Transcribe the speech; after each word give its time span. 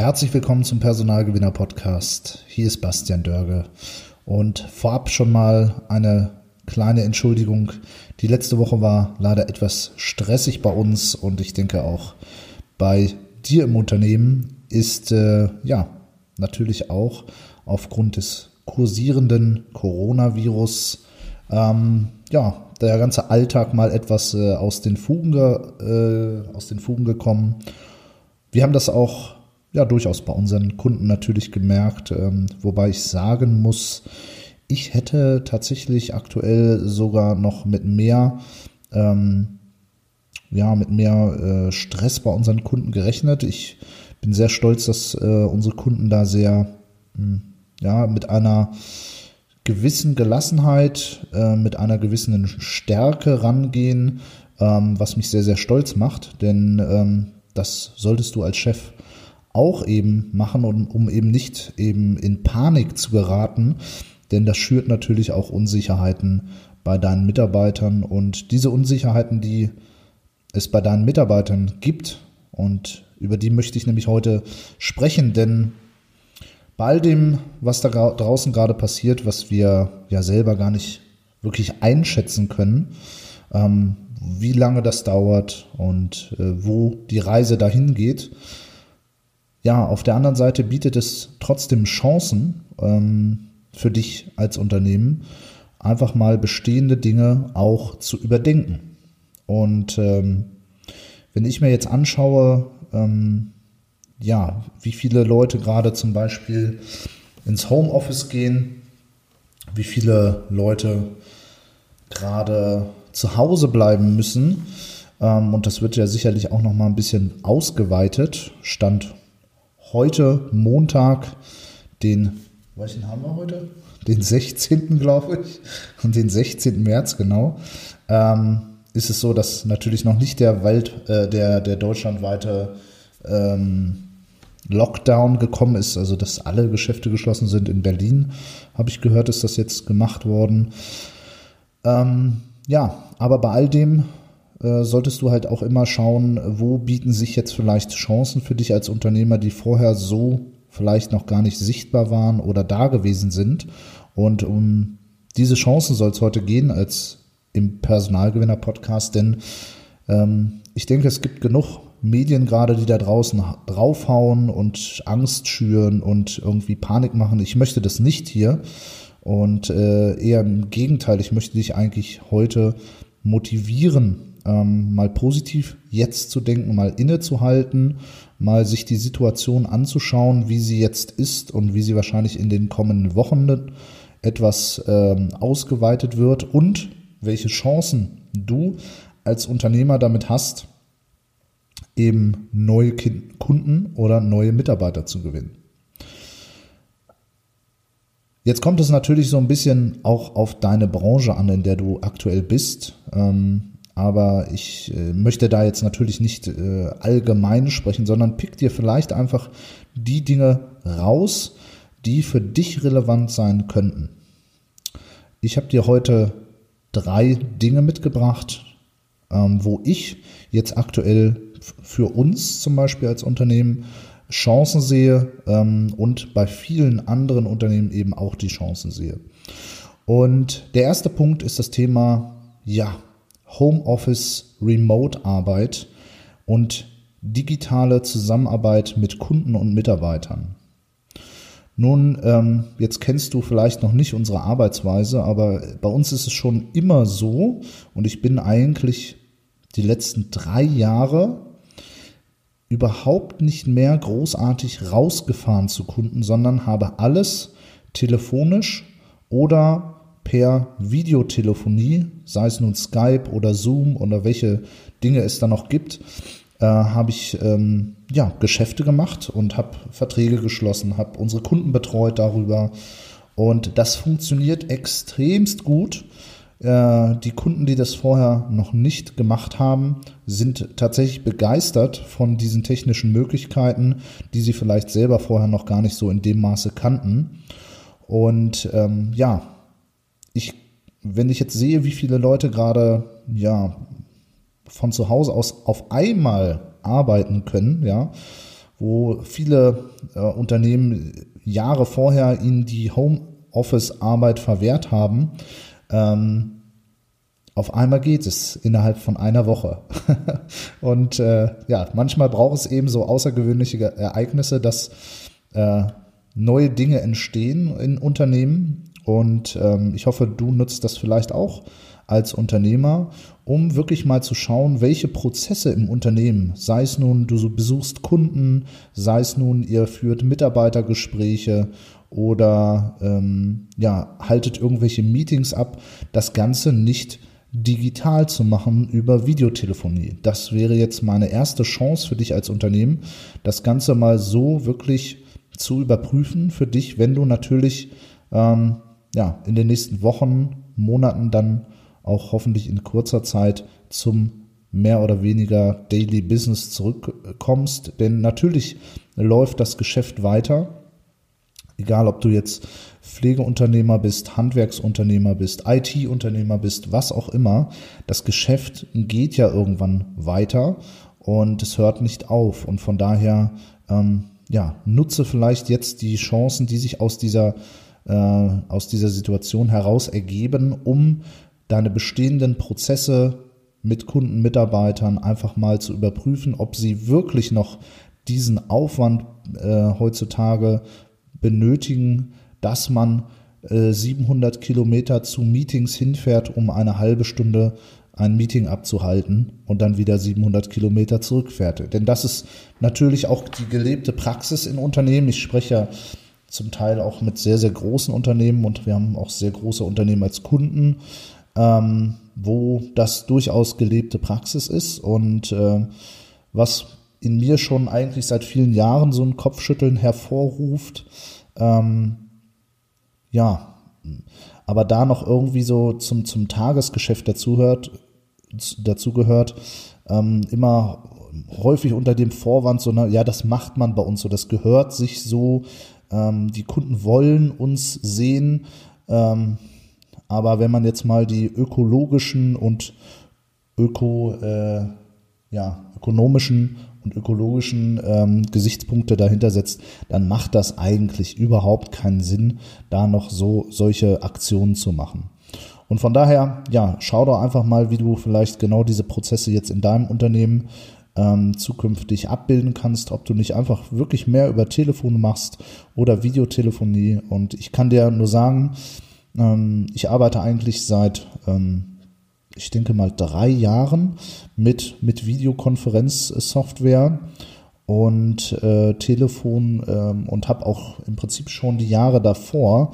Herzlich 0.00 0.32
willkommen 0.32 0.64
zum 0.64 0.80
Personalgewinner 0.80 1.50
Podcast. 1.50 2.42
Hier 2.48 2.66
ist 2.66 2.80
Bastian 2.80 3.22
Dörge. 3.22 3.64
Und 4.24 4.60
vorab 4.60 5.10
schon 5.10 5.30
mal 5.30 5.82
eine 5.90 6.30
kleine 6.64 7.02
Entschuldigung. 7.02 7.72
Die 8.20 8.26
letzte 8.26 8.56
Woche 8.56 8.80
war 8.80 9.14
leider 9.18 9.50
etwas 9.50 9.92
stressig 9.96 10.62
bei 10.62 10.70
uns 10.70 11.14
und 11.14 11.42
ich 11.42 11.52
denke 11.52 11.84
auch 11.84 12.14
bei 12.78 13.12
dir 13.44 13.64
im 13.64 13.76
Unternehmen 13.76 14.64
ist 14.70 15.12
äh, 15.12 15.50
ja 15.64 15.90
natürlich 16.38 16.88
auch 16.88 17.26
aufgrund 17.66 18.16
des 18.16 18.52
kursierenden 18.64 19.66
Coronavirus 19.74 21.04
ähm, 21.50 22.08
ja 22.30 22.70
der 22.80 22.96
ganze 22.96 23.28
Alltag 23.28 23.74
mal 23.74 23.92
etwas 23.92 24.32
äh, 24.32 24.54
aus 24.54 24.80
den 24.80 24.96
Fugen 24.96 25.34
äh, 25.34 26.56
aus 26.56 26.68
den 26.68 26.80
Fugen 26.80 27.04
gekommen. 27.04 27.56
Wir 28.50 28.62
haben 28.62 28.72
das 28.72 28.88
auch 28.88 29.39
ja 29.72 29.84
durchaus 29.84 30.22
bei 30.22 30.32
unseren 30.32 30.76
Kunden 30.76 31.06
natürlich 31.06 31.52
gemerkt, 31.52 32.10
ähm, 32.10 32.46
wobei 32.60 32.90
ich 32.90 33.02
sagen 33.02 33.62
muss, 33.62 34.02
ich 34.66 34.94
hätte 34.94 35.42
tatsächlich 35.44 36.14
aktuell 36.14 36.80
sogar 36.84 37.34
noch 37.34 37.64
mit 37.64 37.84
mehr, 37.84 38.38
ähm, 38.92 39.58
ja, 40.50 40.74
mit 40.74 40.90
mehr 40.90 41.68
äh, 41.68 41.72
Stress 41.72 42.20
bei 42.20 42.30
unseren 42.30 42.64
Kunden 42.64 42.92
gerechnet. 42.92 43.42
Ich 43.42 43.78
bin 44.20 44.32
sehr 44.32 44.48
stolz, 44.48 44.86
dass 44.86 45.14
äh, 45.14 45.44
unsere 45.44 45.74
Kunden 45.74 46.10
da 46.10 46.24
sehr, 46.24 46.68
mh, 47.16 47.24
hm, 47.24 47.42
ja, 47.80 48.06
mit 48.06 48.28
einer 48.28 48.72
gewissen 49.64 50.14
Gelassenheit, 50.14 51.26
äh, 51.32 51.56
mit 51.56 51.76
einer 51.76 51.98
gewissen 51.98 52.46
Stärke 52.46 53.42
rangehen, 53.42 54.20
ähm, 54.58 54.98
was 54.98 55.16
mich 55.16 55.30
sehr, 55.30 55.42
sehr 55.42 55.56
stolz 55.56 55.96
macht, 55.96 56.42
denn 56.42 56.78
ähm, 56.78 57.26
das 57.54 57.92
solltest 57.96 58.36
du 58.36 58.42
als 58.42 58.56
Chef 58.56 58.92
auch 59.52 59.86
eben 59.86 60.30
machen, 60.32 60.64
um, 60.64 60.86
um 60.86 61.08
eben 61.08 61.30
nicht 61.30 61.74
eben 61.76 62.16
in 62.16 62.42
Panik 62.42 62.96
zu 62.96 63.10
geraten, 63.10 63.76
denn 64.30 64.46
das 64.46 64.56
schürt 64.56 64.88
natürlich 64.88 65.32
auch 65.32 65.50
Unsicherheiten 65.50 66.50
bei 66.84 66.98
deinen 66.98 67.26
Mitarbeitern. 67.26 68.02
Und 68.02 68.52
diese 68.52 68.70
Unsicherheiten, 68.70 69.40
die 69.40 69.70
es 70.52 70.68
bei 70.68 70.80
deinen 70.80 71.04
Mitarbeitern 71.04 71.74
gibt 71.80 72.20
und 72.52 73.04
über 73.18 73.36
die 73.36 73.50
möchte 73.50 73.76
ich 73.76 73.86
nämlich 73.86 74.06
heute 74.06 74.42
sprechen, 74.78 75.32
denn 75.32 75.72
bei 76.76 76.86
all 76.86 77.00
dem, 77.00 77.38
was 77.60 77.82
da 77.82 77.90
draußen 77.90 78.52
gerade 78.52 78.72
passiert, 78.72 79.26
was 79.26 79.50
wir 79.50 79.92
ja 80.08 80.22
selber 80.22 80.56
gar 80.56 80.70
nicht 80.70 81.02
wirklich 81.42 81.82
einschätzen 81.82 82.48
können, 82.48 82.88
ähm, 83.52 83.96
wie 84.20 84.52
lange 84.52 84.82
das 84.82 85.04
dauert 85.04 85.68
und 85.76 86.34
äh, 86.38 86.64
wo 86.64 86.96
die 87.10 87.18
Reise 87.18 87.58
dahin 87.58 87.94
geht, 87.94 88.30
ja, 89.62 89.84
auf 89.84 90.02
der 90.02 90.14
anderen 90.14 90.36
Seite 90.36 90.64
bietet 90.64 90.96
es 90.96 91.30
trotzdem 91.40 91.84
Chancen 91.84 92.62
ähm, 92.80 93.48
für 93.72 93.90
dich 93.90 94.30
als 94.36 94.56
Unternehmen, 94.56 95.22
einfach 95.78 96.14
mal 96.14 96.38
bestehende 96.38 96.96
Dinge 96.96 97.50
auch 97.54 97.98
zu 97.98 98.18
überdenken. 98.18 98.96
Und 99.46 99.98
ähm, 99.98 100.44
wenn 101.34 101.44
ich 101.44 101.60
mir 101.60 101.70
jetzt 101.70 101.86
anschaue, 101.86 102.70
ähm, 102.92 103.52
ja, 104.20 104.64
wie 104.82 104.92
viele 104.92 105.24
Leute 105.24 105.58
gerade 105.58 105.92
zum 105.92 106.12
Beispiel 106.12 106.80
ins 107.44 107.70
Homeoffice 107.70 108.28
gehen, 108.28 108.82
wie 109.74 109.84
viele 109.84 110.44
Leute 110.50 111.02
gerade 112.10 112.86
zu 113.12 113.36
Hause 113.36 113.68
bleiben 113.68 114.16
müssen, 114.16 114.66
ähm, 115.20 115.54
und 115.54 115.66
das 115.66 115.82
wird 115.82 115.96
ja 115.96 116.06
sicherlich 116.06 116.52
auch 116.52 116.62
noch 116.62 116.72
mal 116.72 116.86
ein 116.86 116.96
bisschen 116.96 117.32
ausgeweitet, 117.42 118.52
Stand 118.62 119.14
heute 119.92 120.48
Montag, 120.52 121.26
den, 122.02 122.40
welchen 122.76 123.08
haben 123.08 123.22
wir 123.22 123.34
heute? 123.34 123.68
Den 124.06 124.22
16. 124.22 124.98
glaube 124.98 125.40
ich, 125.42 125.60
und 126.04 126.14
den 126.14 126.28
16. 126.28 126.82
März 126.82 127.16
genau, 127.16 127.58
ähm, 128.08 128.62
ist 128.94 129.10
es 129.10 129.20
so, 129.20 129.32
dass 129.32 129.64
natürlich 129.64 130.04
noch 130.04 130.18
nicht 130.18 130.40
der 130.40 130.64
Welt, 130.64 131.08
äh, 131.08 131.28
der, 131.28 131.60
der 131.60 131.76
deutschlandweite 131.76 132.76
ähm, 133.24 134.04
Lockdown 134.68 135.38
gekommen 135.38 135.74
ist, 135.76 135.96
also 135.96 136.16
dass 136.16 136.44
alle 136.44 136.68
Geschäfte 136.68 137.10
geschlossen 137.10 137.48
sind. 137.48 137.68
In 137.68 137.82
Berlin 137.82 138.32
habe 138.74 138.90
ich 138.90 139.00
gehört, 139.00 139.28
ist 139.28 139.42
das 139.44 139.56
jetzt 139.56 139.86
gemacht 139.86 140.26
worden. 140.26 140.72
Ähm, 141.84 142.42
ja, 142.66 142.94
aber 143.18 143.38
bei 143.38 143.50
all 143.50 143.68
dem 143.68 144.04
äh, 144.62 144.84
solltest 144.84 145.22
du 145.22 145.30
halt 145.30 145.46
auch 145.46 145.62
immer 145.62 145.86
schauen, 145.86 146.40
wo 146.44 146.78
bieten 146.78 147.12
sich 147.12 147.36
jetzt 147.36 147.52
vielleicht 147.52 147.90
Chancen 147.92 148.42
für 148.42 148.54
dich 148.54 148.72
als 148.72 148.88
Unternehmer, 148.88 149.38
die 149.38 149.50
vorher 149.50 149.94
so 149.94 150.40
vielleicht 150.68 151.12
noch 151.12 151.26
gar 151.26 151.42
nicht 151.42 151.58
sichtbar 151.58 152.10
waren 152.10 152.40
oder 152.40 152.62
da 152.62 152.88
gewesen 152.88 153.30
sind. 153.30 153.66
Und 154.14 154.42
um 154.42 154.98
diese 155.36 155.54
Chancen 155.54 155.94
soll 155.94 156.10
es 156.10 156.20
heute 156.20 156.42
gehen 156.42 156.70
als 156.70 157.18
im 157.52 157.80
Personalgewinner-Podcast, 157.80 159.14
denn 159.14 159.38
ähm, 160.08 160.60
ich 160.74 160.86
denke, 160.86 161.08
es 161.08 161.20
gibt 161.20 161.40
genug 161.40 161.80
Medien 162.02 162.46
gerade, 162.46 162.76
die 162.76 162.86
da 162.86 162.98
draußen 162.98 163.42
draufhauen 163.66 164.48
und 164.48 165.02
Angst 165.06 165.48
schüren 165.48 166.02
und 166.02 166.38
irgendwie 166.38 166.76
Panik 166.76 167.14
machen. 167.14 167.40
Ich 167.40 167.56
möchte 167.56 167.80
das 167.80 168.00
nicht 168.00 168.28
hier 168.28 168.60
und 169.20 169.68
äh, 169.70 170.18
eher 170.18 170.40
im 170.40 170.70
Gegenteil, 170.70 171.20
ich 171.20 171.32
möchte 171.32 171.56
dich 171.56 171.74
eigentlich 171.74 172.20
heute 172.30 172.74
motivieren, 173.22 174.29
ähm, 174.50 174.94
mal 174.94 175.08
positiv 175.08 175.76
jetzt 175.90 176.30
zu 176.30 176.40
denken, 176.40 176.74
mal 176.74 176.92
innezuhalten, 176.96 177.98
mal 178.38 178.64
sich 178.64 178.84
die 178.84 178.96
Situation 178.96 179.66
anzuschauen, 179.66 180.48
wie 180.48 180.58
sie 180.58 180.80
jetzt 180.80 181.12
ist 181.12 181.52
und 181.52 181.74
wie 181.74 181.82
sie 181.82 181.94
wahrscheinlich 181.94 182.38
in 182.38 182.50
den 182.50 182.68
kommenden 182.68 183.14
Wochen 183.14 183.72
etwas 184.22 184.82
ähm, 184.86 185.28
ausgeweitet 185.38 186.16
wird 186.16 186.52
und 186.52 186.90
welche 187.20 187.48
Chancen 187.48 188.22
du 188.32 188.76
als 189.24 189.46
Unternehmer 189.46 189.98
damit 189.98 190.28
hast, 190.28 190.66
eben 191.96 192.48
neue 192.52 192.94
Kunden 193.38 193.92
oder 193.94 194.20
neue 194.20 194.52
Mitarbeiter 194.52 195.06
zu 195.06 195.22
gewinnen. 195.22 195.56
Jetzt 198.42 198.62
kommt 198.62 198.80
es 198.80 198.88
natürlich 198.88 199.28
so 199.28 199.36
ein 199.36 199.48
bisschen 199.48 199.98
auch 200.02 200.34
auf 200.34 200.58
deine 200.58 200.88
Branche 200.88 201.36
an, 201.36 201.50
in 201.50 201.62
der 201.62 201.76
du 201.76 202.00
aktuell 202.00 202.42
bist. 202.42 202.94
Ähm, 203.12 203.74
aber 204.00 204.48
ich 204.50 204.94
äh, 204.94 205.12
möchte 205.12 205.50
da 205.50 205.62
jetzt 205.62 205.82
natürlich 205.82 206.20
nicht 206.20 206.48
äh, 206.48 206.88
allgemein 207.00 207.70
sprechen, 207.70 208.06
sondern 208.06 208.38
pick 208.38 208.56
dir 208.56 208.70
vielleicht 208.70 209.12
einfach 209.12 209.50
die 209.94 210.24
Dinge 210.24 210.60
raus, 210.86 211.56
die 212.06 212.22
für 212.22 212.40
dich 212.40 212.82
relevant 212.82 213.30
sein 213.30 213.66
könnten. 213.68 214.08
Ich 215.42 215.58
habe 215.58 215.66
dir 215.66 215.86
heute 215.86 216.32
drei 216.92 217.34
Dinge 217.34 217.82
mitgebracht, 217.82 218.64
ähm, 219.30 219.62
wo 219.64 219.80
ich 219.84 220.16
jetzt 220.50 220.78
aktuell 220.78 221.36
für 221.60 222.06
uns 222.06 222.60
zum 222.60 222.76
Beispiel 222.76 223.08
als 223.08 223.22
Unternehmen 223.22 223.84
Chancen 224.30 224.80
sehe 224.80 225.30
ähm, 225.46 225.92
und 225.94 226.32
bei 226.32 226.46
vielen 226.46 227.06
anderen 227.06 227.46
Unternehmen 227.46 227.90
eben 227.90 228.14
auch 228.14 228.34
die 228.34 228.48
Chancen 228.48 228.90
sehe. 228.90 229.20
Und 230.06 230.64
der 230.74 230.84
erste 230.84 231.10
Punkt 231.10 231.42
ist 231.42 231.58
das 231.58 231.70
Thema, 231.70 232.36
ja, 232.64 232.96
Homeoffice, 233.58 234.56
Remote-Arbeit 234.62 235.88
und 236.46 236.88
digitale 237.20 238.02
Zusammenarbeit 238.02 238.94
mit 238.96 239.18
Kunden 239.18 239.54
und 239.54 239.74
Mitarbeitern. 239.74 240.56
Nun, 241.76 242.18
ähm, 242.22 242.64
jetzt 242.78 243.00
kennst 243.00 243.32
du 243.32 243.40
vielleicht 243.40 243.82
noch 243.82 243.92
nicht 243.92 244.12
unsere 244.12 244.40
Arbeitsweise, 244.40 245.24
aber 245.24 245.62
bei 245.80 245.88
uns 245.88 246.12
ist 246.12 246.26
es 246.26 246.32
schon 246.32 246.68
immer 246.74 247.06
so 247.06 247.62
und 247.94 248.06
ich 248.06 248.20
bin 248.20 248.38
eigentlich 248.38 249.16
die 249.76 249.82
letzten 249.82 250.30
drei 250.30 250.62
Jahre 250.62 251.46
überhaupt 252.68 253.40
nicht 253.40 253.66
mehr 253.66 253.96
großartig 253.96 254.92
rausgefahren 254.92 255.68
zu 255.68 255.84
Kunden, 255.84 256.22
sondern 256.22 256.66
habe 256.66 256.98
alles 256.98 257.54
telefonisch 257.92 258.84
oder 259.28 259.99
per 260.24 260.68
Videotelefonie, 260.78 262.06
sei 262.24 262.46
es 262.46 262.60
nun 262.60 262.74
Skype 262.74 263.30
oder 263.32 263.54
Zoom 263.54 263.96
oder 263.96 264.24
welche 264.24 264.62
Dinge 265.02 265.20
es 265.20 265.38
da 265.38 265.46
noch 265.46 265.68
gibt, 265.68 266.00
äh, 266.60 266.66
habe 266.66 267.10
ich 267.10 267.38
ähm, 267.42 267.96
ja, 268.12 268.32
Geschäfte 268.40 268.84
gemacht 268.84 269.30
und 269.30 269.56
habe 269.56 269.76
Verträge 269.90 270.40
geschlossen, 270.40 270.96
habe 270.98 271.18
unsere 271.18 271.42
Kunden 271.42 271.72
betreut 271.72 272.18
darüber. 272.18 272.70
Und 273.34 273.78
das 273.78 273.96
funktioniert 273.96 274.70
extremst 274.70 275.64
gut. 275.64 276.04
Äh, 276.58 277.16
die 277.24 277.30
Kunden, 277.30 277.64
die 277.64 277.74
das 277.74 277.94
vorher 277.94 278.46
noch 278.50 278.74
nicht 278.74 279.16
gemacht 279.16 279.58
haben, 279.58 280.02
sind 280.26 280.76
tatsächlich 280.76 281.24
begeistert 281.24 281.96
von 281.96 282.36
diesen 282.36 282.62
technischen 282.62 283.12
Möglichkeiten, 283.12 284.02
die 284.34 284.42
sie 284.42 284.52
vielleicht 284.52 284.90
selber 284.90 285.18
vorher 285.18 285.48
noch 285.48 285.64
gar 285.64 285.80
nicht 285.80 285.94
so 285.96 286.10
in 286.10 286.20
dem 286.20 286.40
Maße 286.40 286.72
kannten. 286.74 287.40
Und 288.06 288.68
ähm, 288.74 289.12
ja, 289.14 289.49
ich, 290.32 290.54
wenn 291.02 291.30
ich 291.30 291.40
jetzt 291.40 291.54
sehe, 291.54 291.84
wie 291.84 291.92
viele 291.92 292.18
Leute 292.18 292.50
gerade 292.50 293.04
ja 293.32 293.76
von 294.68 294.92
zu 294.92 295.08
Hause 295.08 295.32
aus 295.32 295.66
auf 295.66 295.90
einmal 295.90 296.74
arbeiten 296.82 297.44
können, 297.44 297.84
ja, 297.84 298.12
wo 298.78 299.20
viele 299.22 299.90
äh, 300.14 300.20
Unternehmen 300.20 301.12
Jahre 301.44 301.86
vorher 301.86 302.40
ihnen 302.40 302.64
die 302.66 302.90
Homeoffice-Arbeit 302.90 304.38
verwehrt 304.38 304.90
haben, 304.90 305.32
ähm, 305.90 306.60
auf 307.54 307.74
einmal 307.74 308.00
geht 308.00 308.26
es 308.26 308.56
innerhalb 308.56 308.96
von 308.96 309.16
einer 309.16 309.44
Woche. 309.44 309.82
und 310.80 311.18
äh, 311.18 311.50
ja, 311.68 311.88
manchmal 311.94 312.28
braucht 312.28 312.54
es 312.54 312.66
eben 312.66 312.88
so 312.88 313.04
außergewöhnliche 313.04 313.96
Ereignisse, 313.96 314.60
dass 314.60 314.90
äh, 315.52 315.84
neue 316.34 316.70
Dinge 316.70 317.00
entstehen 317.00 317.76
in 317.78 317.98
Unternehmen. 317.98 318.89
Und 319.18 319.58
ähm, 319.60 319.92
ich 319.94 320.06
hoffe, 320.06 320.26
du 320.26 320.52
nutzt 320.52 320.84
das 320.84 320.96
vielleicht 320.96 321.32
auch 321.32 321.64
als 322.06 322.32
Unternehmer, 322.34 323.10
um 323.44 323.74
wirklich 323.74 324.04
mal 324.04 324.22
zu 324.22 324.34
schauen, 324.34 324.80
welche 324.80 325.08
Prozesse 325.08 325.72
im 325.72 325.88
Unternehmen, 325.88 326.52
sei 326.54 326.82
es 326.82 326.98
nun, 326.98 327.26
du 327.26 327.50
besuchst 327.54 328.02
Kunden, 328.02 328.66
sei 328.92 329.20
es 329.20 329.36
nun, 329.36 329.62
ihr 329.62 329.86
führt 329.86 330.22
Mitarbeitergespräche 330.22 331.68
oder 332.08 332.96
ähm, 333.00 333.68
ja, 333.76 334.16
haltet 334.20 334.58
irgendwelche 334.58 335.02
Meetings 335.02 335.54
ab, 335.54 335.80
das 336.12 336.32
Ganze 336.32 336.72
nicht 336.72 337.20
digital 337.52 338.28
zu 338.28 338.44
machen 338.44 338.88
über 338.88 339.26
Videotelefonie. 339.26 340.18
Das 340.22 340.52
wäre 340.52 340.74
jetzt 340.74 341.02
meine 341.02 341.30
erste 341.30 341.62
Chance 341.62 342.08
für 342.08 342.16
dich 342.16 342.34
als 342.34 342.48
Unternehmen, 342.48 343.00
das 343.42 343.62
Ganze 343.62 343.94
mal 343.94 344.18
so 344.18 344.66
wirklich 344.66 345.18
zu 345.56 345.80
überprüfen 345.80 346.50
für 346.50 346.66
dich, 346.66 346.98
wenn 346.98 347.14
du 347.14 347.24
natürlich 347.24 347.90
ähm, 348.32 348.76
ja, 349.14 349.42
in 349.46 349.54
den 349.54 349.66
nächsten 349.66 350.02
Wochen, 350.02 350.64
Monaten 350.76 351.30
dann 351.30 351.66
auch 352.02 352.32
hoffentlich 352.32 352.68
in 352.68 352.84
kurzer 352.84 353.22
Zeit 353.22 353.64
zum 353.88 354.40
mehr 354.72 355.00
oder 355.02 355.22
weniger 355.22 355.86
Daily 355.90 356.22
Business 356.22 356.70
zurückkommst. 356.70 357.94
Denn 357.98 358.20
natürlich 358.20 358.76
läuft 359.16 359.60
das 359.60 359.76
Geschäft 359.76 360.22
weiter. 360.22 360.84
Egal, 361.76 362.06
ob 362.08 362.20
du 362.20 362.28
jetzt 362.28 362.68
Pflegeunternehmer 363.00 363.98
bist, 363.98 364.36
Handwerksunternehmer 364.36 365.34
bist, 365.34 365.64
IT-Unternehmer 365.66 366.58
bist, 366.58 366.92
was 366.92 367.10
auch 367.10 367.30
immer. 367.30 367.70
Das 368.06 368.24
Geschäft 368.24 368.86
geht 368.92 369.36
ja 369.36 369.48
irgendwann 369.48 370.04
weiter 370.16 370.76
und 371.18 371.62
es 371.62 371.78
hört 371.78 372.02
nicht 372.02 372.28
auf. 372.28 372.66
Und 372.66 372.80
von 372.80 372.98
daher, 372.98 373.52
ähm, 373.88 374.24
ja, 374.48 374.76
nutze 374.84 375.24
vielleicht 375.24 375.70
jetzt 375.70 376.02
die 376.02 376.16
Chancen, 376.16 376.66
die 376.66 376.76
sich 376.76 377.00
aus 377.00 377.18
dieser, 377.18 377.54
äh, 378.04 378.12
aus 378.12 378.88
dieser 378.88 379.08
Situation 379.08 379.68
heraus 379.68 380.08
ergeben, 380.08 380.76
um 380.84 381.22
deine 381.68 381.90
bestehenden 381.90 382.58
Prozesse 382.58 383.44
mit 383.82 384.06
Kunden, 384.06 384.42
Mitarbeitern 384.42 385.18
einfach 385.18 385.56
mal 385.56 385.80
zu 385.80 385.92
überprüfen, 385.92 386.54
ob 386.54 386.76
sie 386.76 387.08
wirklich 387.08 387.52
noch 387.52 387.78
diesen 388.28 388.70
Aufwand 388.70 389.24
äh, 389.58 389.98
heutzutage 389.98 390.82
benötigen, 391.40 392.32
dass 392.60 392.90
man 392.90 393.24
äh, 393.62 393.92
700 393.92 394.60
Kilometer 394.60 395.22
zu 395.22 395.42
Meetings 395.42 395.94
hinfährt, 395.94 396.56
um 396.56 396.70
eine 396.70 396.98
halbe 396.98 397.24
Stunde 397.24 397.74
ein 398.12 398.36
Meeting 398.36 398.66
abzuhalten 398.66 399.60
und 399.66 399.80
dann 399.80 399.96
wieder 399.96 400.18
700 400.18 400.68
Kilometer 400.68 401.20
zurückfährt. 401.20 401.92
Denn 401.94 402.04
das 402.04 402.24
ist 402.24 402.46
natürlich 402.80 403.26
auch 403.26 403.48
die 403.48 403.66
gelebte 403.66 404.12
Praxis 404.12 404.66
in 404.66 404.76
Unternehmen. 404.76 405.28
Ich 405.28 405.40
spreche 405.40 405.74
ja 405.74 405.88
zum 406.50 406.70
Teil 406.70 407.00
auch 407.00 407.22
mit 407.22 407.38
sehr, 407.38 407.56
sehr 407.56 407.70
großen 407.70 408.12
Unternehmen 408.12 408.64
und 408.64 408.84
wir 408.84 408.94
haben 408.94 409.16
auch 409.16 409.30
sehr 409.30 409.52
große 409.52 409.84
Unternehmen 409.84 410.22
als 410.22 410.42
Kunden, 410.42 410.96
ähm, 411.56 412.16
wo 412.34 412.82
das 412.94 413.26
durchaus 413.26 413.76
gelebte 413.76 414.18
Praxis 414.18 414.66
ist 414.66 414.98
und 414.98 415.52
äh, 415.52 415.86
was 416.52 416.86
in 417.20 417.38
mir 417.38 417.56
schon 417.56 417.88
eigentlich 417.88 418.26
seit 418.26 418.44
vielen 418.44 418.74
Jahren 418.74 419.12
so 419.12 419.22
ein 419.22 419.36
Kopfschütteln 419.36 419.96
hervorruft. 419.96 421.06
Ähm, 421.56 422.16
ja, 423.30 423.76
aber 424.66 424.84
da 424.84 425.04
noch 425.04 425.26
irgendwie 425.26 425.62
so 425.62 425.92
zum, 425.92 426.24
zum 426.24 426.48
Tagesgeschäft 426.48 427.28
dazugehört, 427.28 427.92
ähm, 430.08 430.40
immer 430.50 431.04
häufig 431.62 431.92
unter 431.92 432.14
dem 432.14 432.30
Vorwand, 432.30 432.80
so, 432.80 432.90
na, 432.90 433.06
ja, 433.06 433.22
das 433.22 433.44
macht 433.44 433.76
man 433.76 433.94
bei 433.94 434.02
uns 434.02 434.22
so, 434.22 434.28
das 434.28 434.48
gehört 434.48 434.92
sich 434.92 435.22
so, 435.22 435.62
ähm, 436.10 436.50
die 436.52 436.64
Kunden 436.64 437.04
wollen 437.04 437.50
uns 437.50 437.94
sehen, 437.94 438.66
ähm, 439.08 439.58
aber 440.28 440.58
wenn 440.60 440.70
man 440.70 440.84
jetzt 440.84 441.04
mal 441.04 441.26
die 441.26 441.46
ökologischen 441.46 442.54
und 442.54 442.94
öko, 443.76 444.34
äh, 444.40 444.86
ja, 445.50 445.84
ökonomischen 445.96 446.76
und 447.04 447.16
ökologischen 447.16 448.00
ähm, 448.04 448.42
Gesichtspunkte 448.42 449.16
dahinter 449.16 449.50
setzt, 449.50 449.80
dann 450.08 450.28
macht 450.28 450.54
das 450.54 450.78
eigentlich 450.78 451.36
überhaupt 451.38 451.92
keinen 451.92 452.20
Sinn, 452.20 452.58
da 452.90 453.06
noch 453.06 453.30
so 453.30 453.66
solche 453.70 454.22
Aktionen 454.22 454.74
zu 454.74 454.92
machen. 454.92 455.30
Und 455.88 456.00
von 456.00 456.14
daher, 456.14 456.62
ja, 456.70 456.96
schau 457.00 457.24
doch 457.24 457.40
einfach 457.40 457.64
mal, 457.64 457.90
wie 457.90 457.96
du 457.96 458.14
vielleicht 458.14 458.60
genau 458.60 458.84
diese 458.84 459.02
Prozesse 459.02 459.50
jetzt 459.50 459.70
in 459.70 459.80
deinem 459.80 460.06
Unternehmen 460.06 460.68
ähm, 461.16 461.56
zukünftig 461.56 462.28
abbilden 462.28 462.74
kannst, 462.74 463.12
ob 463.12 463.24
du 463.24 463.34
nicht 463.34 463.54
einfach 463.54 463.92
wirklich 463.92 464.26
mehr 464.26 464.48
über 464.48 464.68
Telefon 464.68 465.20
machst 465.20 465.58
oder 465.94 466.22
Videotelefonie. 466.22 467.20
Und 467.28 467.54
ich 467.54 467.72
kann 467.72 467.90
dir 467.90 468.10
nur 468.10 468.26
sagen, 468.26 468.72
ähm, 469.36 469.86
ich 469.94 470.08
arbeite 470.10 470.40
eigentlich 470.40 470.86
seit 470.86 471.26
ähm, 471.46 471.90
ich 472.56 472.70
denke 472.70 472.94
mal, 472.94 473.12
drei 473.14 473.48
Jahren 473.48 474.16
mit, 474.56 474.96
mit 475.02 475.26
Videokonferenzsoftware 475.26 477.20
und 477.86 478.52
äh, 478.62 478.94
Telefon 478.94 479.82
ähm, 479.86 480.28
und 480.28 480.48
habe 480.48 480.66
auch 480.66 481.00
im 481.06 481.16
Prinzip 481.16 481.50
schon 481.50 481.78
die 481.78 481.88
Jahre 481.88 482.20
davor 482.20 482.92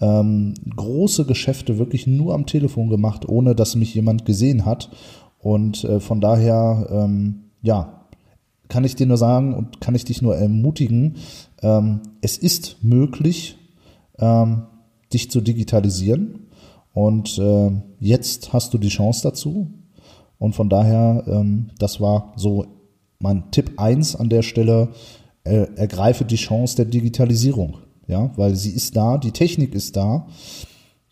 ähm, 0.00 0.54
große 0.74 1.24
Geschäfte 1.24 1.78
wirklich 1.78 2.06
nur 2.06 2.34
am 2.34 2.46
Telefon 2.46 2.90
gemacht, 2.90 3.28
ohne 3.28 3.54
dass 3.54 3.76
mich 3.76 3.94
jemand 3.94 4.24
gesehen 4.26 4.66
hat. 4.66 4.90
Und 5.38 5.84
äh, 5.84 6.00
von 6.00 6.20
daher, 6.20 6.86
ähm, 6.90 7.45
ja, 7.66 8.06
kann 8.68 8.84
ich 8.84 8.96
dir 8.96 9.06
nur 9.06 9.16
sagen 9.16 9.54
und 9.54 9.80
kann 9.80 9.94
ich 9.94 10.04
dich 10.04 10.22
nur 10.22 10.36
ermutigen, 10.36 11.16
ähm, 11.62 12.00
es 12.20 12.38
ist 12.38 12.82
möglich, 12.82 13.58
ähm, 14.18 14.62
dich 15.12 15.30
zu 15.30 15.40
digitalisieren. 15.40 16.48
Und 16.92 17.38
äh, 17.38 17.70
jetzt 18.00 18.52
hast 18.52 18.72
du 18.72 18.78
die 18.78 18.88
Chance 18.88 19.22
dazu. 19.22 19.70
Und 20.38 20.54
von 20.54 20.68
daher, 20.68 21.24
ähm, 21.26 21.70
das 21.78 22.00
war 22.00 22.32
so 22.36 22.66
mein 23.18 23.50
Tipp 23.50 23.72
eins 23.76 24.16
an 24.16 24.28
der 24.28 24.42
Stelle, 24.42 24.88
äh, 25.44 25.66
ergreife 25.76 26.24
die 26.24 26.36
Chance 26.36 26.76
der 26.76 26.86
Digitalisierung. 26.86 27.78
Ja, 28.08 28.30
weil 28.36 28.54
sie 28.54 28.70
ist 28.70 28.96
da, 28.96 29.18
die 29.18 29.32
Technik 29.32 29.74
ist 29.74 29.96
da. 29.96 30.28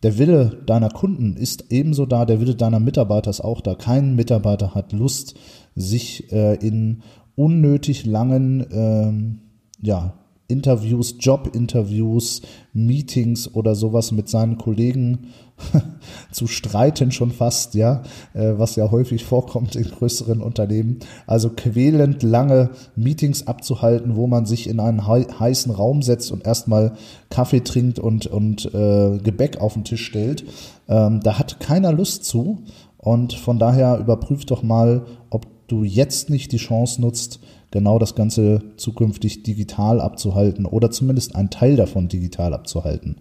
Der 0.04 0.18
Wille 0.18 0.62
deiner 0.66 0.90
Kunden 0.90 1.36
ist 1.36 1.72
ebenso 1.72 2.06
da, 2.06 2.24
der 2.24 2.40
Wille 2.40 2.54
deiner 2.54 2.78
Mitarbeiter 2.78 3.30
ist 3.30 3.40
auch 3.40 3.60
da. 3.60 3.74
Kein 3.74 4.14
Mitarbeiter 4.14 4.74
hat 4.74 4.92
Lust, 4.92 5.34
sich 5.74 6.32
äh, 6.32 6.54
in 6.56 7.02
unnötig 7.36 8.06
langen 8.06 8.66
ähm, 8.70 9.38
ja, 9.80 10.14
Interviews, 10.46 11.16
Jobinterviews, 11.18 12.42
Meetings 12.74 13.54
oder 13.54 13.74
sowas 13.74 14.12
mit 14.12 14.28
seinen 14.28 14.58
Kollegen 14.58 15.28
zu 16.32 16.46
streiten 16.46 17.12
schon 17.12 17.30
fast, 17.30 17.74
ja, 17.74 18.02
äh, 18.34 18.52
was 18.56 18.76
ja 18.76 18.90
häufig 18.90 19.24
vorkommt 19.24 19.74
in 19.74 19.84
größeren 19.84 20.42
Unternehmen. 20.42 20.98
Also 21.26 21.50
quälend 21.50 22.22
lange 22.22 22.70
Meetings 22.94 23.46
abzuhalten, 23.46 24.16
wo 24.16 24.26
man 24.26 24.44
sich 24.44 24.68
in 24.68 24.80
einen 24.80 25.06
heißen 25.06 25.72
Raum 25.72 26.02
setzt 26.02 26.30
und 26.30 26.46
erstmal 26.46 26.92
Kaffee 27.30 27.60
trinkt 27.60 27.98
und, 27.98 28.26
und 28.26 28.66
äh, 28.74 29.18
Gebäck 29.18 29.60
auf 29.60 29.74
den 29.74 29.84
Tisch 29.84 30.04
stellt. 30.04 30.44
Ähm, 30.88 31.20
da 31.22 31.38
hat 31.38 31.58
keiner 31.60 31.92
Lust 31.92 32.24
zu. 32.24 32.64
Und 32.98 33.34
von 33.34 33.58
daher 33.58 33.98
überprüf 33.98 34.46
doch 34.46 34.62
mal, 34.62 35.04
ob 35.30 35.53
du 35.66 35.84
jetzt 35.84 36.30
nicht 36.30 36.52
die 36.52 36.58
Chance 36.58 37.00
nutzt, 37.00 37.40
genau 37.70 37.98
das 37.98 38.14
Ganze 38.14 38.62
zukünftig 38.76 39.42
digital 39.42 40.00
abzuhalten 40.00 40.66
oder 40.66 40.90
zumindest 40.90 41.34
einen 41.34 41.50
Teil 41.50 41.76
davon 41.76 42.08
digital 42.08 42.54
abzuhalten. 42.54 43.16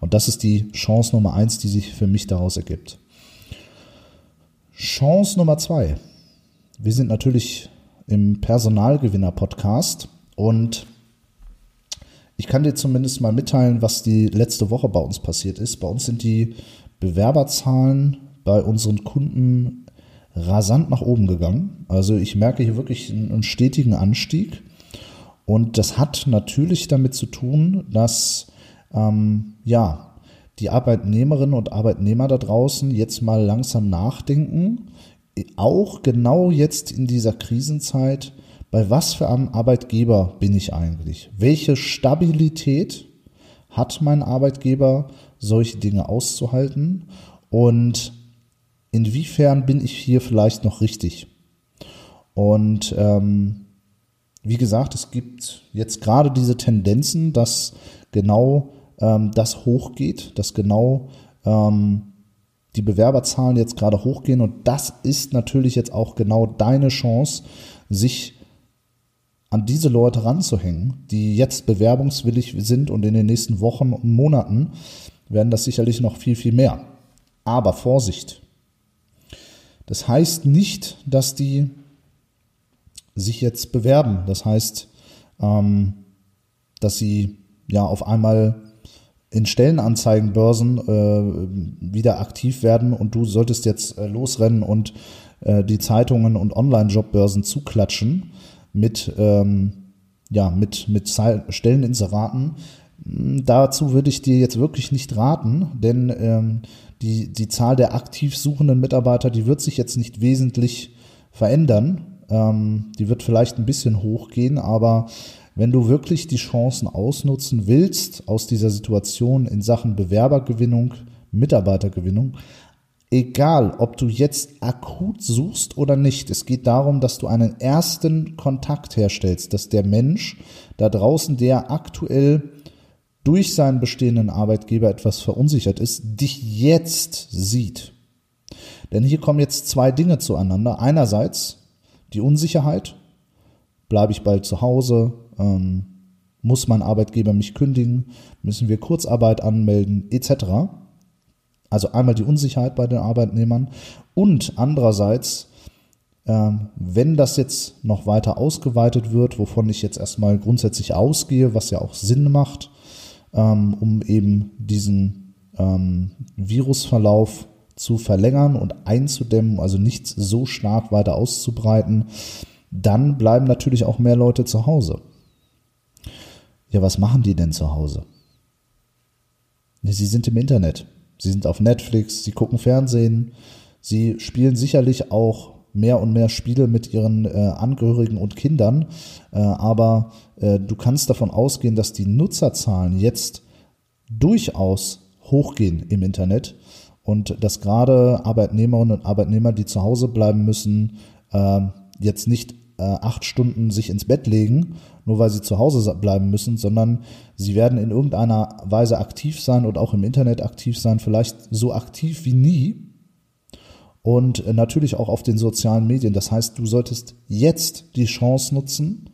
Und 0.00 0.14
das 0.14 0.28
ist 0.28 0.42
die 0.42 0.70
Chance 0.72 1.16
Nummer 1.16 1.34
eins, 1.34 1.58
die 1.58 1.68
sich 1.68 1.92
für 1.92 2.06
mich 2.06 2.26
daraus 2.26 2.56
ergibt. 2.56 2.98
Chance 4.76 5.38
Nummer 5.38 5.58
zwei. 5.58 5.96
Wir 6.78 6.92
sind 6.92 7.08
natürlich 7.08 7.68
im 8.06 8.40
Personalgewinner-Podcast 8.40 10.08
und 10.36 10.86
ich 12.36 12.46
kann 12.46 12.62
dir 12.62 12.76
zumindest 12.76 13.20
mal 13.20 13.32
mitteilen, 13.32 13.82
was 13.82 14.04
die 14.04 14.28
letzte 14.28 14.70
Woche 14.70 14.88
bei 14.88 15.00
uns 15.00 15.18
passiert 15.18 15.58
ist. 15.58 15.78
Bei 15.78 15.88
uns 15.88 16.06
sind 16.06 16.22
die 16.22 16.54
Bewerberzahlen 17.00 18.18
bei 18.44 18.62
unseren 18.62 19.02
Kunden 19.02 19.86
rasant 20.38 20.90
nach 20.90 21.02
oben 21.02 21.26
gegangen. 21.26 21.84
Also 21.88 22.16
ich 22.16 22.36
merke 22.36 22.62
hier 22.62 22.76
wirklich 22.76 23.10
einen 23.10 23.42
stetigen 23.42 23.94
Anstieg. 23.94 24.62
Und 25.44 25.78
das 25.78 25.96
hat 25.96 26.26
natürlich 26.26 26.88
damit 26.88 27.14
zu 27.14 27.26
tun, 27.26 27.86
dass 27.90 28.52
ähm, 28.92 29.54
ja 29.64 30.08
die 30.58 30.70
Arbeitnehmerinnen 30.70 31.54
und 31.54 31.72
Arbeitnehmer 31.72 32.28
da 32.28 32.36
draußen 32.38 32.90
jetzt 32.90 33.22
mal 33.22 33.42
langsam 33.42 33.88
nachdenken, 33.88 34.90
auch 35.56 36.02
genau 36.02 36.50
jetzt 36.50 36.90
in 36.90 37.06
dieser 37.06 37.32
Krisenzeit, 37.32 38.32
bei 38.70 38.90
was 38.90 39.14
für 39.14 39.28
einem 39.28 39.48
Arbeitgeber 39.48 40.36
bin 40.40 40.54
ich 40.54 40.74
eigentlich? 40.74 41.30
Welche 41.36 41.76
Stabilität 41.76 43.06
hat 43.70 44.00
mein 44.02 44.22
Arbeitgeber, 44.22 45.08
solche 45.38 45.78
Dinge 45.78 46.08
auszuhalten? 46.08 47.08
Und 47.50 48.12
inwiefern 48.98 49.64
bin 49.64 49.82
ich 49.82 49.96
hier 49.96 50.20
vielleicht 50.20 50.64
noch 50.64 50.80
richtig? 50.80 51.28
Und 52.34 52.94
ähm, 52.98 53.66
wie 54.42 54.56
gesagt, 54.56 54.94
es 54.94 55.10
gibt 55.10 55.62
jetzt 55.72 56.00
gerade 56.00 56.30
diese 56.30 56.56
Tendenzen, 56.56 57.32
dass 57.32 57.74
genau 58.12 58.72
ähm, 58.98 59.30
das 59.32 59.64
hochgeht, 59.64 60.38
dass 60.38 60.54
genau 60.54 61.08
ähm, 61.44 62.12
die 62.76 62.82
Bewerberzahlen 62.82 63.56
jetzt 63.56 63.76
gerade 63.76 64.04
hochgehen 64.04 64.40
und 64.40 64.66
das 64.66 64.92
ist 65.02 65.32
natürlich 65.32 65.74
jetzt 65.74 65.92
auch 65.92 66.14
genau 66.14 66.46
deine 66.46 66.88
Chance, 66.88 67.44
sich 67.88 68.34
an 69.50 69.64
diese 69.64 69.88
Leute 69.88 70.24
ranzuhängen, 70.24 71.04
die 71.10 71.36
jetzt 71.36 71.66
bewerbungswillig 71.66 72.54
sind 72.58 72.90
und 72.90 73.04
in 73.04 73.14
den 73.14 73.26
nächsten 73.26 73.60
Wochen 73.60 73.92
und 73.92 74.04
Monaten 74.04 74.72
werden 75.28 75.50
das 75.50 75.64
sicherlich 75.64 76.00
noch 76.00 76.16
viel, 76.16 76.36
viel 76.36 76.52
mehr. 76.52 76.84
Aber 77.44 77.72
Vorsicht. 77.72 78.42
Das 79.88 80.06
heißt 80.06 80.44
nicht, 80.44 80.98
dass 81.06 81.34
die 81.34 81.70
sich 83.14 83.40
jetzt 83.40 83.72
bewerben. 83.72 84.24
Das 84.26 84.44
heißt, 84.44 84.88
ähm, 85.40 85.94
dass 86.80 86.98
sie 86.98 87.38
ja 87.66 87.82
auf 87.84 88.06
einmal 88.06 88.60
in 89.30 89.46
Stellenanzeigenbörsen 89.46 90.78
äh, 90.78 91.92
wieder 91.92 92.20
aktiv 92.20 92.62
werden 92.62 92.92
und 92.92 93.14
du 93.14 93.24
solltest 93.24 93.64
jetzt 93.64 93.98
äh, 93.98 94.06
losrennen 94.06 94.62
und 94.62 94.92
äh, 95.40 95.64
die 95.64 95.78
Zeitungen 95.78 96.36
und 96.36 96.54
Online-Jobbörsen 96.54 97.42
zuklatschen 97.42 98.32
mit, 98.74 99.12
ähm, 99.16 99.72
ja, 100.30 100.50
mit, 100.50 100.88
mit 100.88 101.08
Stelleninseraten. 101.48 102.56
Hm, 103.04 103.44
dazu 103.44 103.92
würde 103.92 104.10
ich 104.10 104.22
dir 104.22 104.38
jetzt 104.38 104.58
wirklich 104.58 104.92
nicht 104.92 105.16
raten, 105.16 105.72
denn 105.74 106.14
ähm, 106.18 106.62
die, 107.02 107.32
die 107.32 107.48
Zahl 107.48 107.76
der 107.76 107.94
aktiv 107.94 108.36
suchenden 108.36 108.80
Mitarbeiter, 108.80 109.30
die 109.30 109.46
wird 109.46 109.60
sich 109.60 109.76
jetzt 109.76 109.96
nicht 109.96 110.20
wesentlich 110.20 110.94
verändern. 111.30 112.18
Ähm, 112.28 112.92
die 112.98 113.08
wird 113.08 113.22
vielleicht 113.22 113.58
ein 113.58 113.66
bisschen 113.66 114.02
hochgehen, 114.02 114.58
aber 114.58 115.06
wenn 115.54 115.72
du 115.72 115.88
wirklich 115.88 116.26
die 116.26 116.36
Chancen 116.36 116.86
ausnutzen 116.86 117.66
willst 117.66 118.28
aus 118.28 118.46
dieser 118.46 118.70
Situation 118.70 119.46
in 119.46 119.62
Sachen 119.62 119.96
Bewerbergewinnung, 119.96 120.94
Mitarbeitergewinnung, 121.32 122.36
egal 123.10 123.74
ob 123.78 123.96
du 123.96 124.06
jetzt 124.06 124.62
akut 124.62 125.22
suchst 125.22 125.76
oder 125.76 125.96
nicht, 125.96 126.30
es 126.30 126.46
geht 126.46 126.66
darum, 126.66 127.00
dass 127.00 127.18
du 127.18 127.26
einen 127.26 127.58
ersten 127.60 128.36
Kontakt 128.36 128.96
herstellst, 128.96 129.52
dass 129.52 129.68
der 129.68 129.84
Mensch 129.84 130.36
da 130.76 130.88
draußen, 130.88 131.36
der 131.36 131.70
aktuell 131.70 132.50
durch 133.28 133.54
seinen 133.54 133.78
bestehenden 133.78 134.30
Arbeitgeber 134.30 134.88
etwas 134.88 135.20
verunsichert 135.20 135.80
ist, 135.80 136.18
dich 136.18 136.42
jetzt 136.42 137.28
sieht. 137.30 137.92
Denn 138.90 139.04
hier 139.04 139.20
kommen 139.20 139.38
jetzt 139.38 139.68
zwei 139.68 139.92
Dinge 139.92 140.16
zueinander. 140.16 140.80
Einerseits 140.80 141.58
die 142.14 142.22
Unsicherheit, 142.22 142.96
bleibe 143.90 144.12
ich 144.12 144.22
bald 144.22 144.46
zu 144.46 144.62
Hause, 144.62 145.12
ähm, 145.38 145.84
muss 146.40 146.68
mein 146.68 146.80
Arbeitgeber 146.80 147.34
mich 147.34 147.52
kündigen, 147.52 148.12
müssen 148.42 148.68
wir 148.68 148.80
Kurzarbeit 148.80 149.42
anmelden, 149.42 150.06
etc. 150.10 150.70
Also 151.68 151.92
einmal 151.92 152.14
die 152.14 152.22
Unsicherheit 152.22 152.76
bei 152.76 152.86
den 152.86 152.96
Arbeitnehmern 152.96 153.68
und 154.14 154.54
andererseits, 154.56 155.48
ähm, 156.24 156.70
wenn 156.76 157.18
das 157.18 157.36
jetzt 157.36 157.84
noch 157.84 158.06
weiter 158.06 158.38
ausgeweitet 158.38 159.12
wird, 159.12 159.38
wovon 159.38 159.68
ich 159.68 159.82
jetzt 159.82 159.98
erstmal 159.98 160.38
grundsätzlich 160.38 160.94
ausgehe, 160.94 161.54
was 161.54 161.68
ja 161.68 161.82
auch 161.82 161.92
Sinn 161.92 162.32
macht, 162.32 162.70
ähm, 163.32 163.74
um 163.74 164.02
eben 164.02 164.52
diesen 164.58 165.34
ähm, 165.56 166.12
Virusverlauf 166.36 167.48
zu 167.76 167.98
verlängern 167.98 168.56
und 168.56 168.86
einzudämmen, 168.86 169.60
also 169.60 169.78
nicht 169.78 170.06
so 170.06 170.46
stark 170.46 170.90
weiter 170.92 171.14
auszubreiten, 171.14 172.06
dann 172.70 173.18
bleiben 173.18 173.46
natürlich 173.46 173.84
auch 173.84 173.98
mehr 173.98 174.16
Leute 174.16 174.44
zu 174.44 174.66
Hause. 174.66 175.00
Ja, 176.70 176.82
was 176.82 176.98
machen 176.98 177.22
die 177.22 177.34
denn 177.34 177.52
zu 177.52 177.74
Hause? 177.74 178.04
Sie 179.82 180.06
sind 180.06 180.28
im 180.28 180.36
Internet. 180.36 180.86
Sie 181.18 181.30
sind 181.30 181.46
auf 181.46 181.60
Netflix, 181.60 182.24
sie 182.24 182.32
gucken 182.32 182.58
Fernsehen, 182.58 183.32
sie 183.80 184.20
spielen 184.20 184.54
sicherlich 184.54 185.10
auch 185.10 185.57
mehr 185.72 186.00
und 186.00 186.12
mehr 186.12 186.28
Spiele 186.28 186.66
mit 186.66 186.92
ihren 186.92 187.24
äh, 187.24 187.28
Angehörigen 187.28 188.18
und 188.18 188.36
Kindern, 188.36 188.86
äh, 189.32 189.38
aber 189.38 190.12
äh, 190.36 190.58
du 190.58 190.76
kannst 190.76 191.10
davon 191.10 191.30
ausgehen, 191.30 191.76
dass 191.76 191.92
die 191.92 192.06
Nutzerzahlen 192.06 192.98
jetzt 192.98 193.42
durchaus 194.10 195.00
hochgehen 195.22 195.84
im 195.88 196.02
Internet 196.02 196.56
und 197.02 197.42
dass 197.42 197.60
gerade 197.60 198.24
Arbeitnehmerinnen 198.24 198.98
und 198.98 199.06
Arbeitnehmer, 199.06 199.52
die 199.52 199.64
zu 199.64 199.82
Hause 199.82 200.08
bleiben 200.08 200.44
müssen, 200.44 200.98
äh, 201.32 201.60
jetzt 202.00 202.28
nicht 202.28 202.54
äh, 202.78 202.82
acht 202.82 203.24
Stunden 203.24 203.70
sich 203.70 203.90
ins 203.90 204.04
Bett 204.04 204.26
legen, 204.26 204.76
nur 205.04 205.18
weil 205.18 205.30
sie 205.30 205.40
zu 205.40 205.58
Hause 205.58 205.94
bleiben 205.94 206.30
müssen, 206.30 206.56
sondern 206.56 207.00
sie 207.34 207.54
werden 207.54 207.78
in 207.78 207.90
irgendeiner 207.90 208.56
Weise 208.64 208.98
aktiv 208.98 209.40
sein 209.40 209.66
und 209.66 209.78
auch 209.78 209.94
im 209.94 210.04
Internet 210.04 210.42
aktiv 210.42 210.78
sein, 210.78 210.98
vielleicht 210.98 211.36
so 211.50 211.72
aktiv 211.72 212.24
wie 212.24 212.34
nie. 212.34 212.87
Und 214.02 214.44
äh, 214.46 214.52
natürlich 214.52 214.94
auch 214.94 215.08
auf 215.08 215.22
den 215.22 215.38
sozialen 215.38 215.86
Medien. 215.86 216.12
Das 216.12 216.30
heißt, 216.30 216.58
du 216.58 216.66
solltest 216.66 217.14
jetzt 217.26 217.96
die 217.96 218.06
Chance 218.06 218.54
nutzen, 218.54 219.10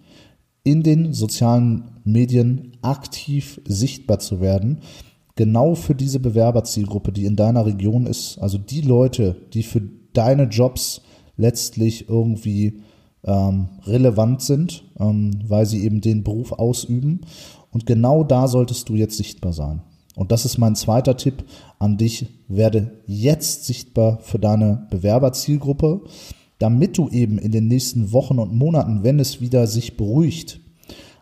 in 0.62 0.82
den 0.82 1.12
sozialen 1.12 1.90
Medien 2.04 2.72
aktiv 2.82 3.60
sichtbar 3.66 4.18
zu 4.18 4.40
werden. 4.40 4.80
Genau 5.36 5.74
für 5.74 5.94
diese 5.94 6.20
Bewerberzielgruppe, 6.20 7.12
die 7.12 7.26
in 7.26 7.36
deiner 7.36 7.66
Region 7.66 8.06
ist. 8.06 8.38
Also 8.38 8.58
die 8.58 8.80
Leute, 8.80 9.36
die 9.52 9.62
für 9.62 9.82
deine 10.12 10.44
Jobs 10.44 11.02
letztlich 11.36 12.08
irgendwie 12.08 12.80
ähm, 13.24 13.68
relevant 13.84 14.42
sind, 14.42 14.84
ähm, 14.98 15.32
weil 15.46 15.66
sie 15.66 15.84
eben 15.84 16.00
den 16.00 16.22
Beruf 16.22 16.52
ausüben. 16.52 17.22
Und 17.70 17.86
genau 17.86 18.22
da 18.22 18.46
solltest 18.46 18.88
du 18.88 18.94
jetzt 18.94 19.16
sichtbar 19.16 19.52
sein. 19.52 19.82
Und 20.16 20.32
das 20.32 20.44
ist 20.44 20.58
mein 20.58 20.76
zweiter 20.76 21.16
Tipp 21.16 21.44
an 21.78 21.96
dich. 21.96 22.26
Werde 22.48 23.02
jetzt 23.06 23.64
sichtbar 23.64 24.18
für 24.20 24.38
deine 24.38 24.86
Bewerberzielgruppe, 24.90 26.02
damit 26.58 26.98
du 26.98 27.08
eben 27.08 27.38
in 27.38 27.52
den 27.52 27.66
nächsten 27.66 28.12
Wochen 28.12 28.38
und 28.38 28.54
Monaten, 28.54 29.02
wenn 29.02 29.18
es 29.18 29.40
wieder 29.40 29.66
sich 29.66 29.96
beruhigt, 29.96 30.60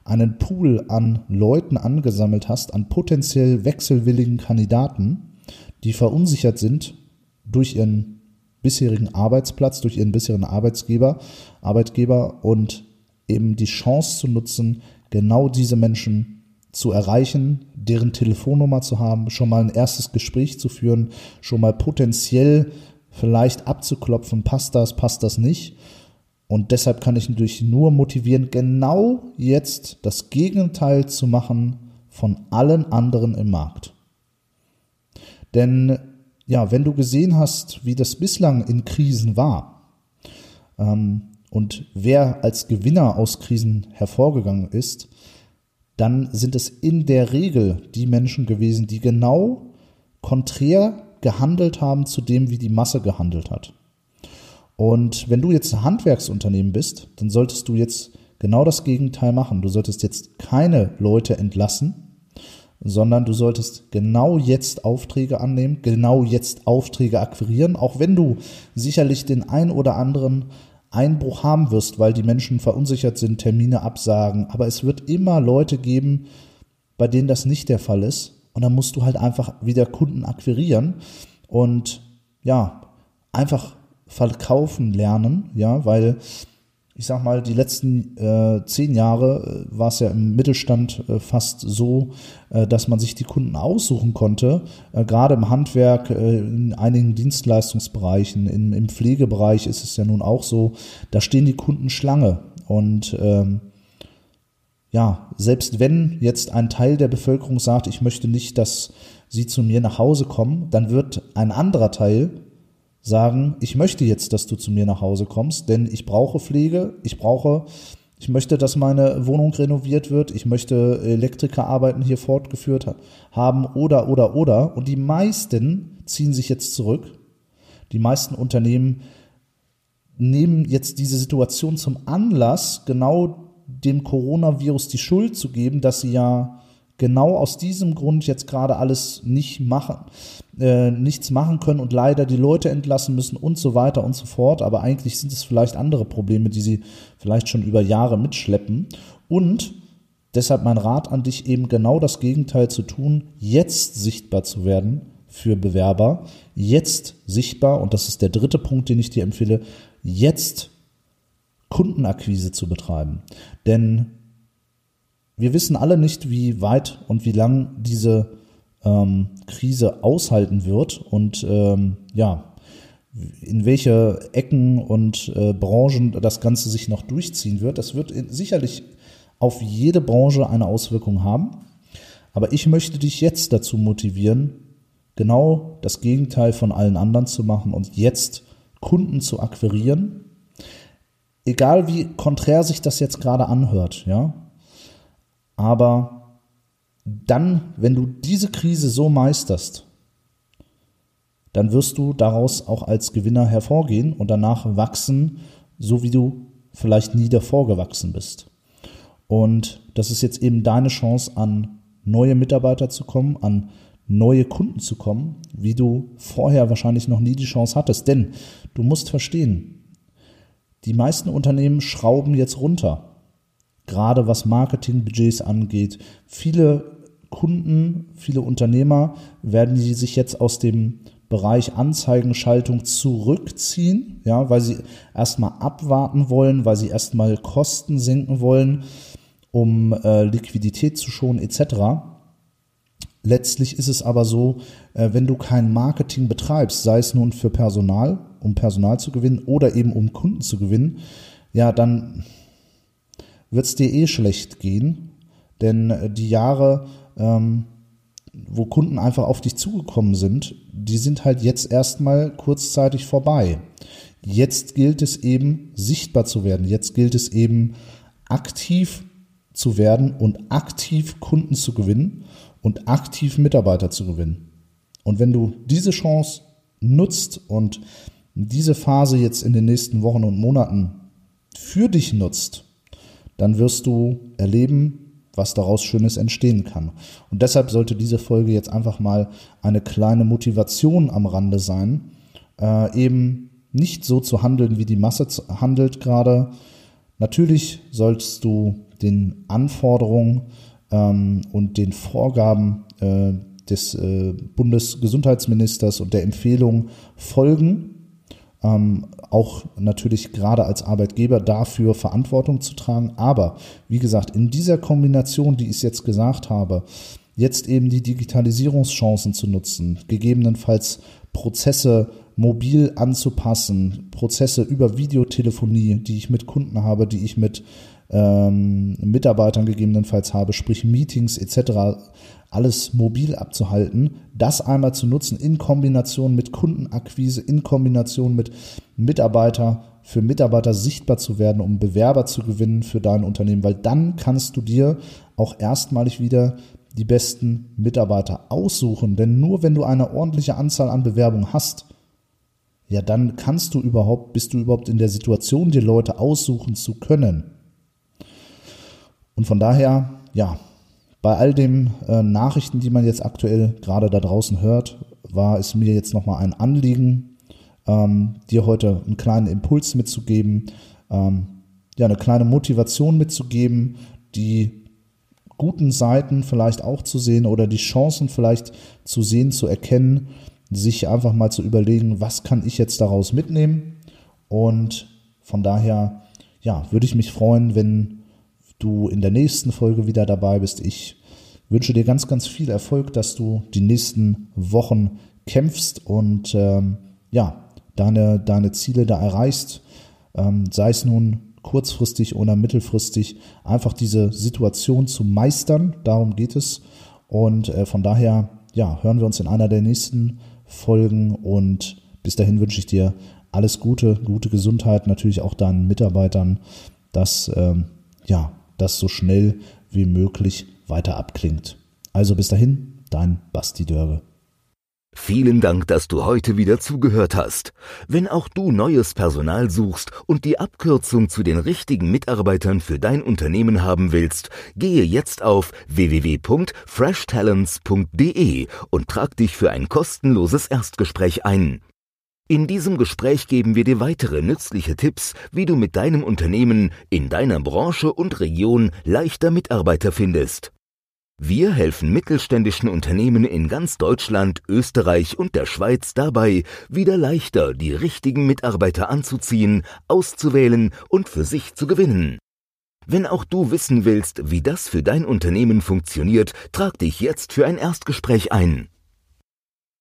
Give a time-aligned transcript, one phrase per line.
[0.04, 5.38] einen Pool an Leuten angesammelt hast, an potenziell wechselwilligen Kandidaten,
[5.84, 6.94] die verunsichert sind
[7.44, 8.20] durch ihren
[8.62, 11.18] bisherigen Arbeitsplatz, durch ihren bisherigen Arbeitsgeber,
[11.60, 12.84] Arbeitgeber und
[13.28, 16.41] eben die Chance zu nutzen, genau diese Menschen
[16.72, 21.10] zu erreichen, deren Telefonnummer zu haben, schon mal ein erstes Gespräch zu führen,
[21.40, 22.72] schon mal potenziell
[23.10, 25.76] vielleicht abzuklopfen, passt das, passt das nicht.
[26.48, 32.90] Und deshalb kann ich natürlich nur motivieren, genau jetzt das Gegenteil zu machen von allen
[32.90, 33.94] anderen im Markt.
[35.54, 35.98] Denn
[36.46, 39.92] ja, wenn du gesehen hast, wie das bislang in Krisen war
[40.78, 45.08] ähm, und wer als Gewinner aus Krisen hervorgegangen ist,
[45.96, 49.66] dann sind es in der Regel die Menschen gewesen, die genau
[50.20, 53.74] konträr gehandelt haben zu dem, wie die Masse gehandelt hat.
[54.76, 59.62] Und wenn du jetzt ein Handwerksunternehmen bist, dann solltest du jetzt genau das Gegenteil machen.
[59.62, 62.16] Du solltest jetzt keine Leute entlassen,
[62.80, 68.38] sondern du solltest genau jetzt Aufträge annehmen, genau jetzt Aufträge akquirieren, auch wenn du
[68.74, 70.46] sicherlich den ein oder anderen
[70.92, 74.46] Einbruch haben wirst, weil die Menschen verunsichert sind, Termine absagen.
[74.50, 76.26] Aber es wird immer Leute geben,
[76.96, 78.34] bei denen das nicht der Fall ist.
[78.52, 80.94] Und dann musst du halt einfach wieder Kunden akquirieren
[81.48, 82.02] und
[82.42, 82.82] ja,
[83.32, 86.16] einfach verkaufen lernen, ja, weil
[86.94, 91.20] ich sag mal, die letzten äh, zehn Jahre äh, war es ja im Mittelstand äh,
[91.20, 92.10] fast so,
[92.50, 94.62] äh, dass man sich die Kunden aussuchen konnte.
[94.92, 100.42] Äh, gerade im Handwerk, in einigen Dienstleistungsbereichen, im, im Pflegebereich ist es ja nun auch
[100.42, 100.72] so,
[101.10, 102.40] da stehen die Kunden Schlange.
[102.66, 103.60] Und ähm,
[104.90, 108.92] ja, selbst wenn jetzt ein Teil der Bevölkerung sagt, ich möchte nicht, dass
[109.28, 112.42] sie zu mir nach Hause kommen, dann wird ein anderer Teil
[113.02, 116.94] sagen, ich möchte jetzt, dass du zu mir nach Hause kommst, denn ich brauche Pflege,
[117.02, 117.66] ich brauche,
[118.18, 122.94] ich möchte, dass meine Wohnung renoviert wird, ich möchte Elektrikerarbeiten hier fortgeführt
[123.32, 124.76] haben oder, oder, oder.
[124.76, 127.18] Und die meisten ziehen sich jetzt zurück.
[127.90, 129.02] Die meisten Unternehmen
[130.16, 136.12] nehmen jetzt diese Situation zum Anlass, genau dem Coronavirus die Schuld zu geben, dass sie
[136.12, 136.61] ja
[136.98, 139.96] genau aus diesem Grund jetzt gerade alles nicht machen,
[140.58, 144.26] äh, nichts machen können und leider die Leute entlassen müssen und so weiter und so
[144.26, 144.62] fort.
[144.62, 146.80] Aber eigentlich sind es vielleicht andere Probleme, die sie
[147.18, 148.86] vielleicht schon über Jahre mitschleppen.
[149.28, 149.74] Und
[150.34, 155.02] deshalb mein Rat an dich, eben genau das Gegenteil zu tun, jetzt sichtbar zu werden
[155.26, 159.60] für Bewerber, jetzt sichtbar, und das ist der dritte Punkt, den ich dir empfehle,
[160.02, 160.70] jetzt
[161.70, 163.22] Kundenakquise zu betreiben.
[163.64, 164.10] Denn
[165.36, 168.32] wir wissen alle nicht, wie weit und wie lang diese
[168.84, 172.52] ähm, Krise aushalten wird und ähm, ja,
[173.40, 177.78] in welche Ecken und äh, Branchen das Ganze sich noch durchziehen wird.
[177.78, 178.84] Das wird sicherlich
[179.38, 181.50] auf jede Branche eine Auswirkung haben.
[182.32, 184.54] Aber ich möchte dich jetzt dazu motivieren,
[185.16, 188.44] genau das Gegenteil von allen anderen zu machen und jetzt
[188.80, 190.24] Kunden zu akquirieren.
[191.44, 194.32] Egal wie konträr sich das jetzt gerade anhört, ja.
[195.56, 196.40] Aber
[197.04, 199.86] dann, wenn du diese Krise so meisterst,
[201.52, 205.38] dann wirst du daraus auch als Gewinner hervorgehen und danach wachsen,
[205.78, 208.50] so wie du vielleicht nie davor gewachsen bist.
[209.26, 213.70] Und das ist jetzt eben deine Chance, an neue Mitarbeiter zu kommen, an
[214.06, 218.08] neue Kunden zu kommen, wie du vorher wahrscheinlich noch nie die Chance hattest.
[218.08, 218.32] Denn
[218.74, 219.84] du musst verstehen,
[220.84, 223.11] die meisten Unternehmen schrauben jetzt runter
[223.92, 225.98] gerade was Marketingbudgets angeht.
[226.26, 226.96] Viele
[227.30, 234.78] Kunden, viele Unternehmer werden die sich jetzt aus dem Bereich Anzeigenschaltung zurückziehen, ja, weil sie
[235.14, 238.84] erstmal abwarten wollen, weil sie erstmal Kosten senken wollen,
[239.50, 241.74] um äh, Liquidität zu schonen etc.
[243.22, 244.56] Letztlich ist es aber so,
[244.94, 249.42] äh, wenn du kein Marketing betreibst, sei es nun für Personal, um Personal zu gewinnen
[249.46, 250.98] oder eben um Kunden zu gewinnen,
[251.54, 252.24] ja, dann
[253.52, 255.12] wird es dir eh schlecht gehen,
[255.60, 256.86] denn äh, die Jahre,
[257.16, 257.66] ähm,
[258.32, 263.58] wo Kunden einfach auf dich zugekommen sind, die sind halt jetzt erstmal kurzzeitig vorbei.
[264.24, 266.66] Jetzt gilt es eben, sichtbar zu werden.
[266.66, 267.74] Jetzt gilt es eben,
[268.28, 269.04] aktiv
[269.52, 272.24] zu werden und aktiv Kunden zu gewinnen
[272.62, 274.48] und aktiv Mitarbeiter zu gewinnen.
[275.04, 276.42] Und wenn du diese Chance
[276.80, 277.80] nutzt und
[278.34, 281.10] diese Phase jetzt in den nächsten Wochen und Monaten
[281.54, 282.64] für dich nutzt,
[283.42, 286.92] dann wirst du erleben, was daraus Schönes entstehen kann.
[287.28, 289.30] Und deshalb sollte diese Folge jetzt einfach mal
[289.62, 292.12] eine kleine Motivation am Rande sein,
[292.60, 295.26] äh, eben nicht so zu handeln, wie die Masse
[295.60, 296.50] handelt gerade.
[297.18, 300.42] Natürlich solltest du den Anforderungen
[300.92, 303.32] ähm, und den Vorgaben äh,
[303.68, 308.01] des äh, Bundesgesundheitsministers und der Empfehlung folgen
[308.62, 313.12] ähm, auch natürlich gerade als Arbeitgeber dafür Verantwortung zu tragen.
[313.16, 313.56] Aber
[313.88, 316.84] wie gesagt, in dieser Kombination, die ich jetzt gesagt habe,
[317.36, 321.00] jetzt eben die Digitalisierungschancen zu nutzen, gegebenenfalls
[321.32, 327.62] Prozesse mobil anzupassen, Prozesse über Videotelefonie, die ich mit Kunden habe, die ich mit
[328.12, 331.98] ähm, Mitarbeitern gegebenenfalls habe, sprich Meetings etc.,
[332.50, 338.50] alles mobil abzuhalten, das einmal zu nutzen in Kombination mit Kundenakquise, in Kombination mit
[338.96, 344.16] Mitarbeiter, für Mitarbeiter sichtbar zu werden, um Bewerber zu gewinnen für dein Unternehmen, weil dann
[344.16, 344.98] kannst du dir
[345.36, 346.56] auch erstmalig wieder
[346.94, 349.16] die besten Mitarbeiter aussuchen.
[349.16, 351.86] Denn nur wenn du eine ordentliche Anzahl an Bewerbungen hast,
[352.88, 356.96] ja, dann kannst du überhaupt, bist du überhaupt in der Situation, dir Leute aussuchen zu
[356.96, 357.44] können.
[359.42, 360.56] Und von daher, ja,
[361.20, 365.74] bei all den äh, Nachrichten, die man jetzt aktuell gerade da draußen hört, war es
[365.74, 367.38] mir jetzt nochmal ein Anliegen,
[367.88, 370.66] ähm, dir heute einen kleinen Impuls mitzugeben,
[371.10, 371.48] ähm,
[371.98, 373.96] ja, eine kleine Motivation mitzugeben,
[374.36, 374.84] die
[375.58, 378.70] guten Seiten vielleicht auch zu sehen oder die Chancen vielleicht
[379.02, 380.28] zu sehen, zu erkennen,
[380.70, 383.96] sich einfach mal zu überlegen, was kann ich jetzt daraus mitnehmen?
[384.46, 385.08] Und
[385.40, 386.22] von daher,
[386.60, 388.21] ja, würde ich mich freuen, wenn
[388.82, 390.80] du in der nächsten Folge wieder dabei bist.
[390.80, 391.16] Ich
[391.68, 396.98] wünsche dir ganz, ganz viel Erfolg, dass du die nächsten Wochen kämpfst und ähm,
[397.30, 397.64] ja,
[397.96, 399.82] deine, deine Ziele da erreichst.
[400.34, 405.96] Ähm, sei es nun kurzfristig oder mittelfristig, einfach diese Situation zu meistern.
[406.04, 406.82] Darum geht es.
[407.28, 412.36] Und äh, von daher, ja, hören wir uns in einer der nächsten Folgen und bis
[412.36, 413.14] dahin wünsche ich dir
[413.52, 416.58] alles Gute, gute Gesundheit, natürlich auch deinen Mitarbeitern,
[417.12, 417.84] dass ähm,
[418.24, 421.76] ja, das so schnell wie möglich weiter abklingt.
[422.12, 424.22] Also bis dahin, dein Basti Dörge.
[425.14, 427.74] Vielen Dank, dass du heute wieder zugehört hast.
[428.08, 433.22] Wenn auch du neues Personal suchst und die Abkürzung zu den richtigen Mitarbeitern für dein
[433.22, 441.82] Unternehmen haben willst, gehe jetzt auf www.freshtalents.de und trag dich für ein kostenloses Erstgespräch ein.
[442.52, 447.30] In diesem Gespräch geben wir dir weitere nützliche Tipps, wie du mit deinem Unternehmen in
[447.30, 450.70] deiner Branche und Region leichter Mitarbeiter findest.
[451.40, 457.94] Wir helfen mittelständischen Unternehmen in ganz Deutschland, Österreich und der Schweiz dabei, wieder leichter die
[457.94, 462.38] richtigen Mitarbeiter anzuziehen, auszuwählen und für sich zu gewinnen.
[463.06, 467.64] Wenn auch du wissen willst, wie das für dein Unternehmen funktioniert, trag dich jetzt für
[467.64, 468.91] ein Erstgespräch ein.